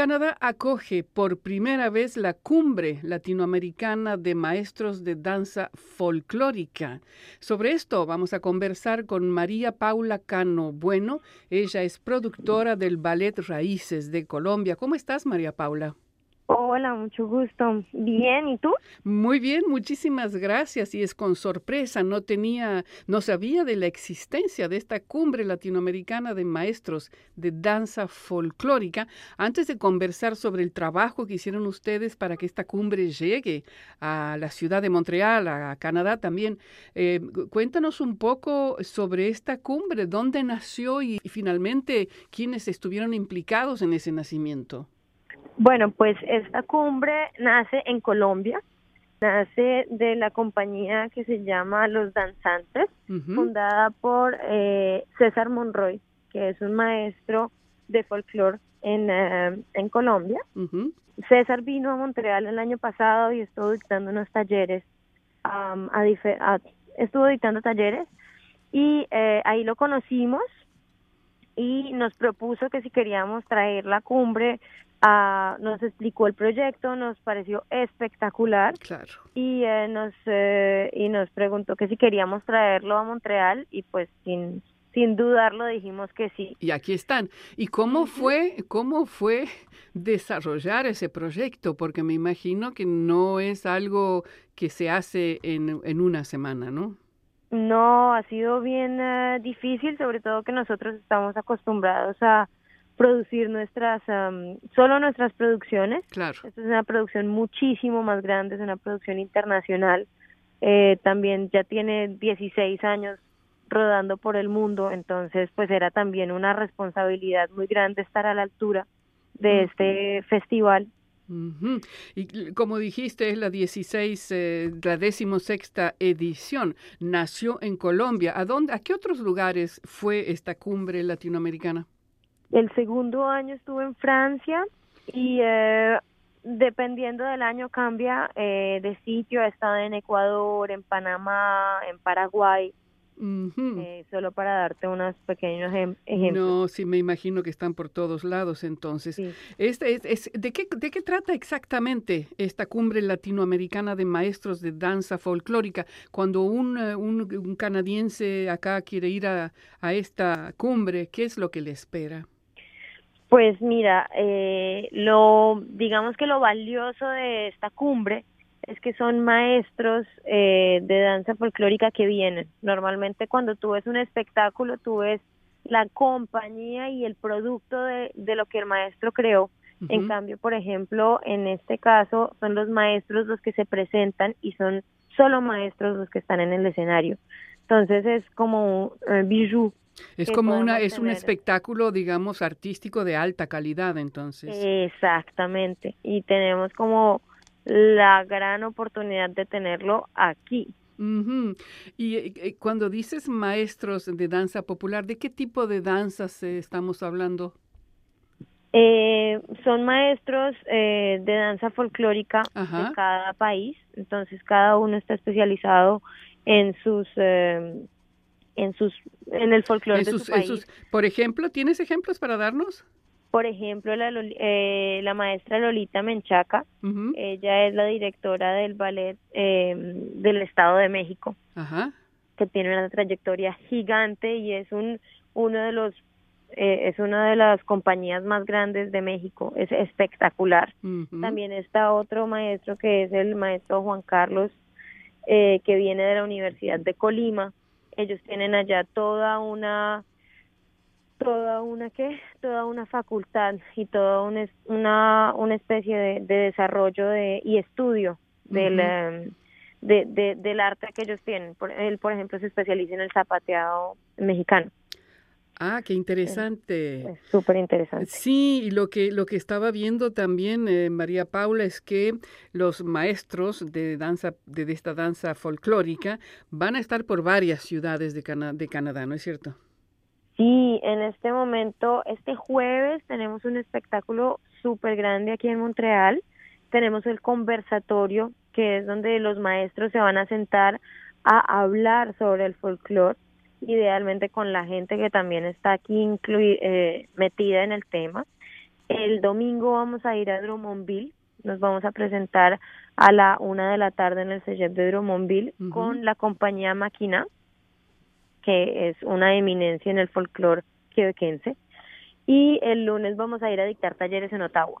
[0.00, 7.02] Canadá acoge por primera vez la cumbre latinoamericana de maestros de danza folclórica.
[7.38, 11.20] Sobre esto vamos a conversar con María Paula Cano Bueno.
[11.50, 14.74] Ella es productora del Ballet Raíces de Colombia.
[14.74, 15.94] ¿Cómo estás, María Paula?
[16.72, 17.84] Hola, mucho gusto.
[17.92, 18.72] Bien, ¿y tú?
[19.02, 20.94] Muy bien, muchísimas gracias.
[20.94, 26.32] Y es con sorpresa, no tenía, no sabía de la existencia de esta cumbre latinoamericana
[26.32, 29.08] de maestros de danza folclórica.
[29.36, 33.64] Antes de conversar sobre el trabajo que hicieron ustedes para que esta cumbre llegue
[33.98, 36.60] a la ciudad de Montreal, a Canadá también,
[36.94, 43.92] eh, cuéntanos un poco sobre esta cumbre, dónde nació y finalmente quiénes estuvieron implicados en
[43.92, 44.86] ese nacimiento.
[45.62, 48.62] Bueno, pues esta cumbre nace en Colombia,
[49.20, 52.88] nace de la compañía que se llama Los Danzantes,
[53.34, 56.00] fundada por eh, César Monroy,
[56.30, 57.52] que es un maestro
[57.88, 60.40] de folclore en, eh, en Colombia.
[61.28, 64.82] César vino a Montreal el año pasado y estuvo dictando unos talleres,
[66.96, 68.08] estuvo dictando talleres
[68.72, 70.40] y eh, ahí lo conocimos
[71.54, 74.58] y nos propuso que si queríamos traer la cumbre
[75.02, 78.74] Ah, nos explicó el proyecto, nos pareció espectacular
[79.34, 84.10] y eh, nos eh, y nos preguntó que si queríamos traerlo a Montreal y pues
[84.24, 86.56] sin sin dudarlo dijimos que sí.
[86.60, 87.30] Y aquí están.
[87.56, 89.46] ¿Y cómo fue cómo fue
[89.94, 91.76] desarrollar ese proyecto?
[91.76, 96.96] Porque me imagino que no es algo que se hace en, en una semana, ¿no?
[97.50, 102.48] No, ha sido bien eh, difícil, sobre todo que nosotros estamos acostumbrados a
[103.00, 104.02] producir nuestras,
[104.74, 106.04] solo nuestras producciones.
[106.10, 106.38] Claro.
[106.44, 110.06] Esta es una producción muchísimo más grande, es una producción internacional.
[110.60, 113.18] Eh, también ya tiene 16 años
[113.70, 118.42] rodando por el mundo, entonces pues era también una responsabilidad muy grande estar a la
[118.42, 118.86] altura
[119.32, 120.86] de este festival.
[122.14, 126.76] Y como dijiste, es la 16, eh, la decimosexta edición.
[126.98, 128.38] Nació en Colombia.
[128.38, 131.86] ¿A dónde, a qué otros lugares fue esta cumbre latinoamericana?
[132.52, 134.64] El segundo año estuve en Francia
[135.06, 135.98] y eh,
[136.42, 139.42] dependiendo del año cambia eh, de sitio.
[139.42, 142.72] He estado en Ecuador, en Panamá, en Paraguay.
[143.22, 145.70] Eh, solo para darte unos pequeños
[146.06, 146.32] ejemplos.
[146.32, 149.20] No, sí, me imagino que están por todos lados entonces.
[149.58, 155.18] Este es, ¿de, qué, ¿De qué trata exactamente esta cumbre latinoamericana de maestros de danza
[155.18, 155.84] folclórica?
[156.10, 161.60] Cuando un, un, canadiense acá quiere ir a, a esta cumbre, ¿qué es lo que
[161.60, 162.26] le espera?
[163.30, 168.24] Pues mira, eh, lo digamos que lo valioso de esta cumbre
[168.62, 172.48] es que son maestros eh, de danza folclórica que vienen.
[172.60, 175.20] Normalmente cuando tú ves un espectáculo, tú ves
[175.62, 179.48] la compañía y el producto de, de lo que el maestro creó.
[179.88, 184.52] En cambio, por ejemplo, en este caso son los maestros los que se presentan y
[184.52, 184.82] son
[185.16, 187.16] solo maestros los que están en el escenario.
[187.62, 189.72] Entonces es como un eh, bijou
[190.16, 194.56] es como una, es un espectáculo, digamos, artístico de alta calidad, entonces.
[194.62, 195.96] Exactamente.
[196.02, 197.20] Y tenemos como
[197.64, 200.68] la gran oportunidad de tenerlo aquí.
[201.96, 207.54] y, eh, cuando dices maestros de danza popular, ¿de qué tipo de danzas estamos hablando?
[208.72, 216.02] Eh, son maestros eh, de danza folclórica de cada país, entonces cada uno está especializado
[216.44, 217.08] en sus
[218.60, 218.92] en sus
[219.32, 220.66] en el folclore de su país.
[220.90, 222.84] por ejemplo, ¿tienes ejemplos para darnos?
[223.30, 226.64] Por ejemplo, la, eh, la maestra Lolita Menchaca,
[227.14, 231.36] ella es la directora del ballet eh, del Estado de México,
[232.36, 235.00] que tiene una trayectoria gigante y es un
[235.32, 235.94] uno de los
[236.56, 240.74] eh, es una de las compañías más grandes de México, es espectacular.
[241.20, 244.50] También está otro maestro que es el maestro Juan Carlos,
[245.28, 247.52] eh, que viene de la Universidad de Colima,
[248.00, 250.04] ellos tienen allá toda una
[251.18, 257.40] toda una qué toda una facultad y toda una una, una especie de, desarrollo de
[257.44, 259.30] y estudio del em,
[259.82, 261.54] de, del arte que ellos tienen.
[261.54, 264.70] Por, él por ejemplo se especializa en el zapateado mexicano
[265.62, 267.18] Ah, qué interesante.
[267.30, 268.06] Súper interesante.
[268.06, 272.14] Sí, y lo que, lo que estaba viendo también, eh, María Paula, es que
[272.52, 276.18] los maestros de danza, de, esta danza folclórica,
[276.50, 278.22] van a estar por varias ciudades de,
[278.54, 279.54] de Canadá, ¿no es cierto?
[280.38, 286.22] Sí, en este momento, este jueves tenemos un espectáculo súper grande aquí en Montreal.
[286.70, 290.80] Tenemos el conversatorio, que es donde los maestros se van a sentar
[291.22, 293.18] a hablar sobre el folclore
[293.60, 298.26] idealmente con la gente que también está aquí eh, metida en el tema.
[298.88, 301.12] El domingo vamos a ir a Drummondville,
[301.44, 302.58] nos vamos a presentar
[302.96, 307.26] a la una de la tarde en el CEGEP de Drummondville con la compañía Máquina,
[308.42, 311.56] que es una eminencia en el folclore quebequense.
[312.26, 314.80] Y el lunes vamos a ir a dictar talleres en Ottawa.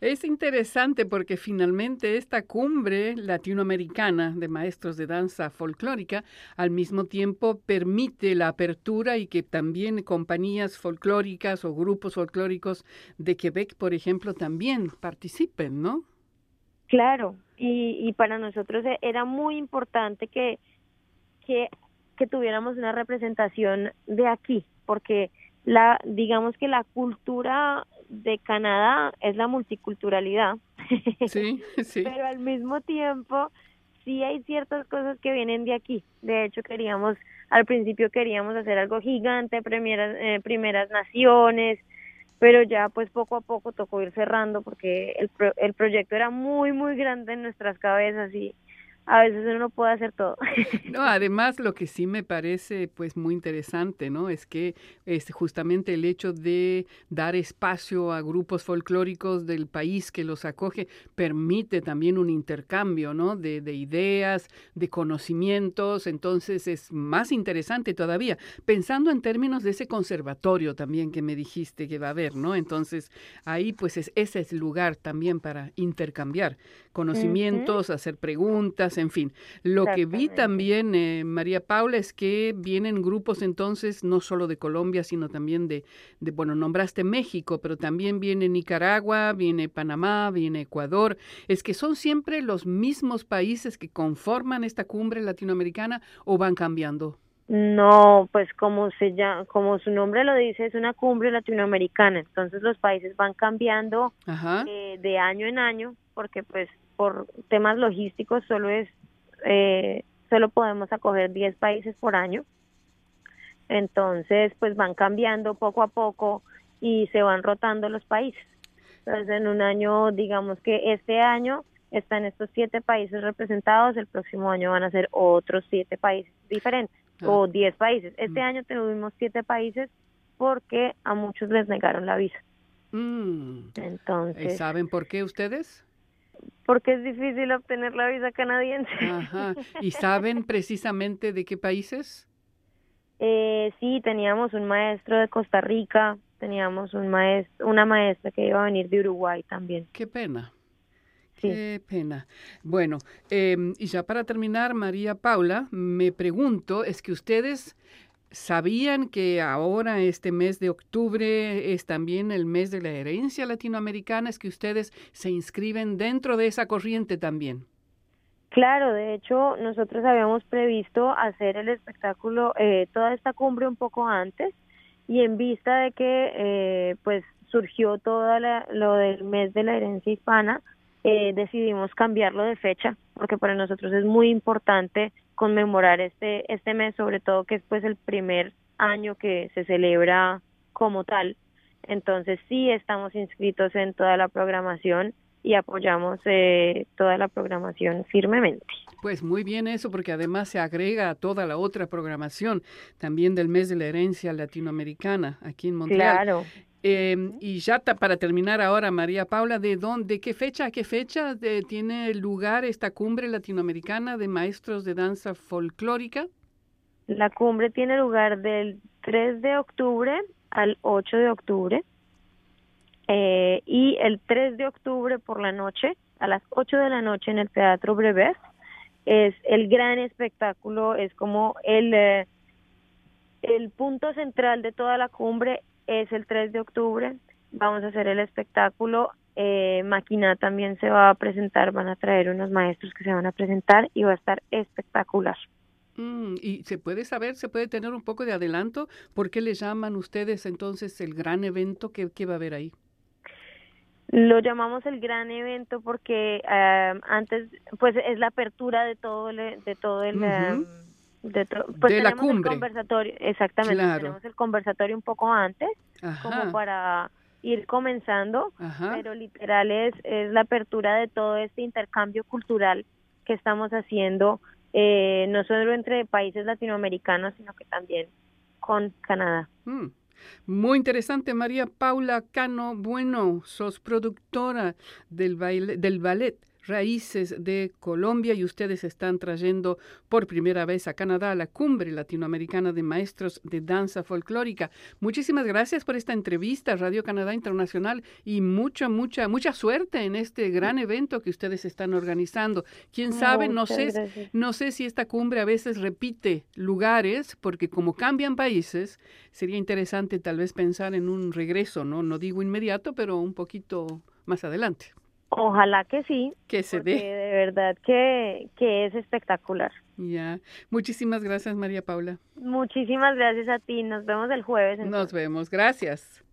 [0.00, 6.22] Es interesante porque finalmente esta cumbre latinoamericana de maestros de danza folclórica
[6.56, 12.84] al mismo tiempo permite la apertura y que también compañías folclóricas o grupos folclóricos
[13.18, 16.04] de Quebec, por ejemplo, también participen, ¿no?
[16.86, 20.60] Claro, y, y para nosotros e, era muy importante que,
[21.44, 21.68] que,
[22.16, 25.32] que tuviéramos una representación de aquí, porque
[25.64, 30.56] la digamos que la cultura de Canadá es la multiculturalidad.
[31.26, 32.02] Sí, sí.
[32.02, 33.50] Pero al mismo tiempo
[34.04, 36.02] sí hay ciertas cosas que vienen de aquí.
[36.22, 37.18] De hecho, queríamos
[37.50, 41.78] al principio queríamos hacer algo gigante, primeras eh, primeras naciones,
[42.38, 46.72] pero ya pues poco a poco tocó ir cerrando porque el el proyecto era muy
[46.72, 48.54] muy grande en nuestras cabezas y
[49.08, 50.36] a veces uno no puede hacer todo.
[50.92, 54.30] No, además lo que sí me parece pues muy interesante, ¿no?
[54.30, 54.74] Es que
[55.06, 60.88] este, justamente el hecho de dar espacio a grupos folclóricos del país que los acoge
[61.14, 63.36] permite también un intercambio, ¿no?
[63.36, 69.86] De, de ideas, de conocimientos, entonces es más interesante todavía, pensando en términos de ese
[69.86, 72.54] conservatorio también que me dijiste que va a haber, ¿no?
[72.54, 73.10] Entonces
[73.44, 76.56] ahí pues es, ese es lugar también para intercambiar
[76.98, 79.32] conocimientos, hacer preguntas, en fin.
[79.62, 84.56] Lo que vi también, eh, María Paula, es que vienen grupos entonces, no solo de
[84.56, 85.84] Colombia, sino también de,
[86.18, 91.18] de, bueno, nombraste México, pero también viene Nicaragua, viene Panamá, viene Ecuador.
[91.46, 97.16] Es que son siempre los mismos países que conforman esta cumbre latinoamericana o van cambiando.
[97.48, 102.20] No, pues como se llama, como su nombre lo dice, es una cumbre latinoamericana.
[102.20, 104.12] Entonces los países van cambiando
[104.66, 106.68] eh, de año en año, porque pues
[106.98, 108.88] por temas logísticos solo es
[109.44, 112.44] eh, solo podemos acoger 10 países por año.
[113.68, 116.42] Entonces, pues van cambiando poco a poco
[116.80, 118.42] y se van rotando los países.
[119.06, 124.50] Entonces, en un año, digamos que este año están estos siete países representados, el próximo
[124.50, 127.30] año van a ser otros siete países diferentes ah.
[127.30, 128.12] o diez países.
[128.16, 128.44] Este mm.
[128.44, 129.88] año tuvimos siete países
[130.36, 132.38] porque a muchos les negaron la visa.
[132.90, 133.68] Mm.
[133.76, 135.84] Entonces, ¿saben por qué ustedes?
[136.66, 138.90] Porque es difícil obtener la visa canadiense.
[139.00, 139.54] Ajá.
[139.80, 142.28] ¿Y saben precisamente de qué países?
[143.18, 148.60] Eh, sí, teníamos un maestro de Costa Rica, teníamos un maestro, una maestra que iba
[148.60, 149.88] a venir de Uruguay también.
[149.92, 150.52] Qué pena.
[151.40, 152.26] Qué pena.
[152.62, 152.98] Bueno,
[153.30, 157.76] em, y ya para terminar, María Paula, me pregunto, es que ustedes
[158.30, 164.28] ¿Sabían que ahora este mes de octubre es también el mes de la herencia latinoamericana?
[164.28, 167.64] ¿Es que ustedes se inscriben dentro de esa corriente también?
[168.50, 174.06] Claro, de hecho nosotros habíamos previsto hacer el espectáculo, eh, toda esta cumbre un poco
[174.06, 174.54] antes
[175.06, 178.28] y en vista de que eh, pues surgió todo
[178.72, 180.60] lo del mes de la herencia hispana,
[181.04, 186.96] eh, decidimos cambiarlo de fecha porque para nosotros es muy importante conmemorar este este mes
[186.96, 190.42] sobre todo que es pues el primer año que se celebra
[190.72, 191.36] como tal
[191.84, 195.14] entonces sí estamos inscritos en toda la programación
[195.44, 198.66] y apoyamos eh, toda la programación firmemente.
[199.00, 202.62] Pues muy bien eso, porque además se agrega a toda la otra programación
[202.98, 206.16] también del mes de la herencia latinoamericana aquí en Montreal.
[206.16, 206.44] Claro.
[206.90, 211.36] Em, y ya para terminar ahora, María Paula, ¿de dónde, qué fecha, a qué fecha
[211.68, 216.26] tiene lugar esta cumbre latinoamericana de maestros de danza folclórica?
[217.06, 220.18] La cumbre tiene lugar del 3 de octubre
[220.48, 221.84] al 8 de octubre.
[223.06, 227.30] Eh, y el 3 de octubre por la noche, a las 8 de la noche
[227.30, 228.36] en el Teatro Brevet,
[229.04, 232.26] es el gran espectáculo, es como el, eh,
[233.42, 237.16] el punto central de toda la cumbre es el 3 de octubre.
[237.50, 239.10] Vamos a hacer el espectáculo.
[239.34, 243.26] Eh, Maquina también se va a presentar, van a traer unos maestros que se van
[243.26, 245.36] a presentar y va a estar espectacular.
[245.96, 248.88] Mm, ¿Y se puede saber, se puede tener un poco de adelanto?
[249.14, 252.72] ¿Por qué le llaman ustedes entonces el gran evento que, va a haber ahí?
[254.08, 259.76] Lo llamamos el gran evento porque eh, antes, pues es la apertura de todo, de
[259.80, 260.16] todo el
[261.22, 261.46] de,
[261.80, 262.50] pues la cumbre.
[262.50, 265.68] El conversatorio, exactamente, tenemos el conversatorio un poco antes,
[266.22, 267.10] como para
[267.42, 272.84] ir comenzando, pero literal es, es la apertura de todo este intercambio cultural
[273.24, 274.40] que estamos haciendo,
[274.72, 278.08] eh, no solo entre países latinoamericanos, sino que también
[278.60, 279.48] con Canadá.
[279.64, 279.86] Mm.
[280.46, 282.74] Muy interesante, María Paula Cano.
[282.74, 284.74] Bueno, sos productora
[285.10, 286.36] del, baile, del ballet
[286.68, 292.72] raíces de Colombia y ustedes están trayendo por primera vez a Canadá la cumbre latinoamericana
[292.72, 294.70] de maestros de danza folclórica.
[295.00, 300.50] Muchísimas gracias por esta entrevista, Radio Canadá Internacional, y mucha, mucha, mucha suerte en este
[300.50, 302.64] gran evento que ustedes están organizando.
[302.92, 307.94] Quién sabe, no sé, no sé si esta cumbre a veces repite lugares, porque como
[307.94, 309.00] cambian países,
[309.32, 312.02] sería interesante tal vez pensar en un regreso, ¿no?
[312.02, 314.97] No digo inmediato, pero un poquito más adelante.
[315.30, 316.32] Ojalá que sí.
[316.46, 316.94] Que se dé.
[316.94, 319.72] De verdad que, que es espectacular.
[319.96, 320.38] Ya.
[320.70, 322.18] Muchísimas gracias, María Paula.
[322.36, 323.82] Muchísimas gracias a ti.
[323.82, 324.78] Nos vemos el jueves.
[324.86, 325.50] Nos vemos.
[325.50, 326.24] Gracias.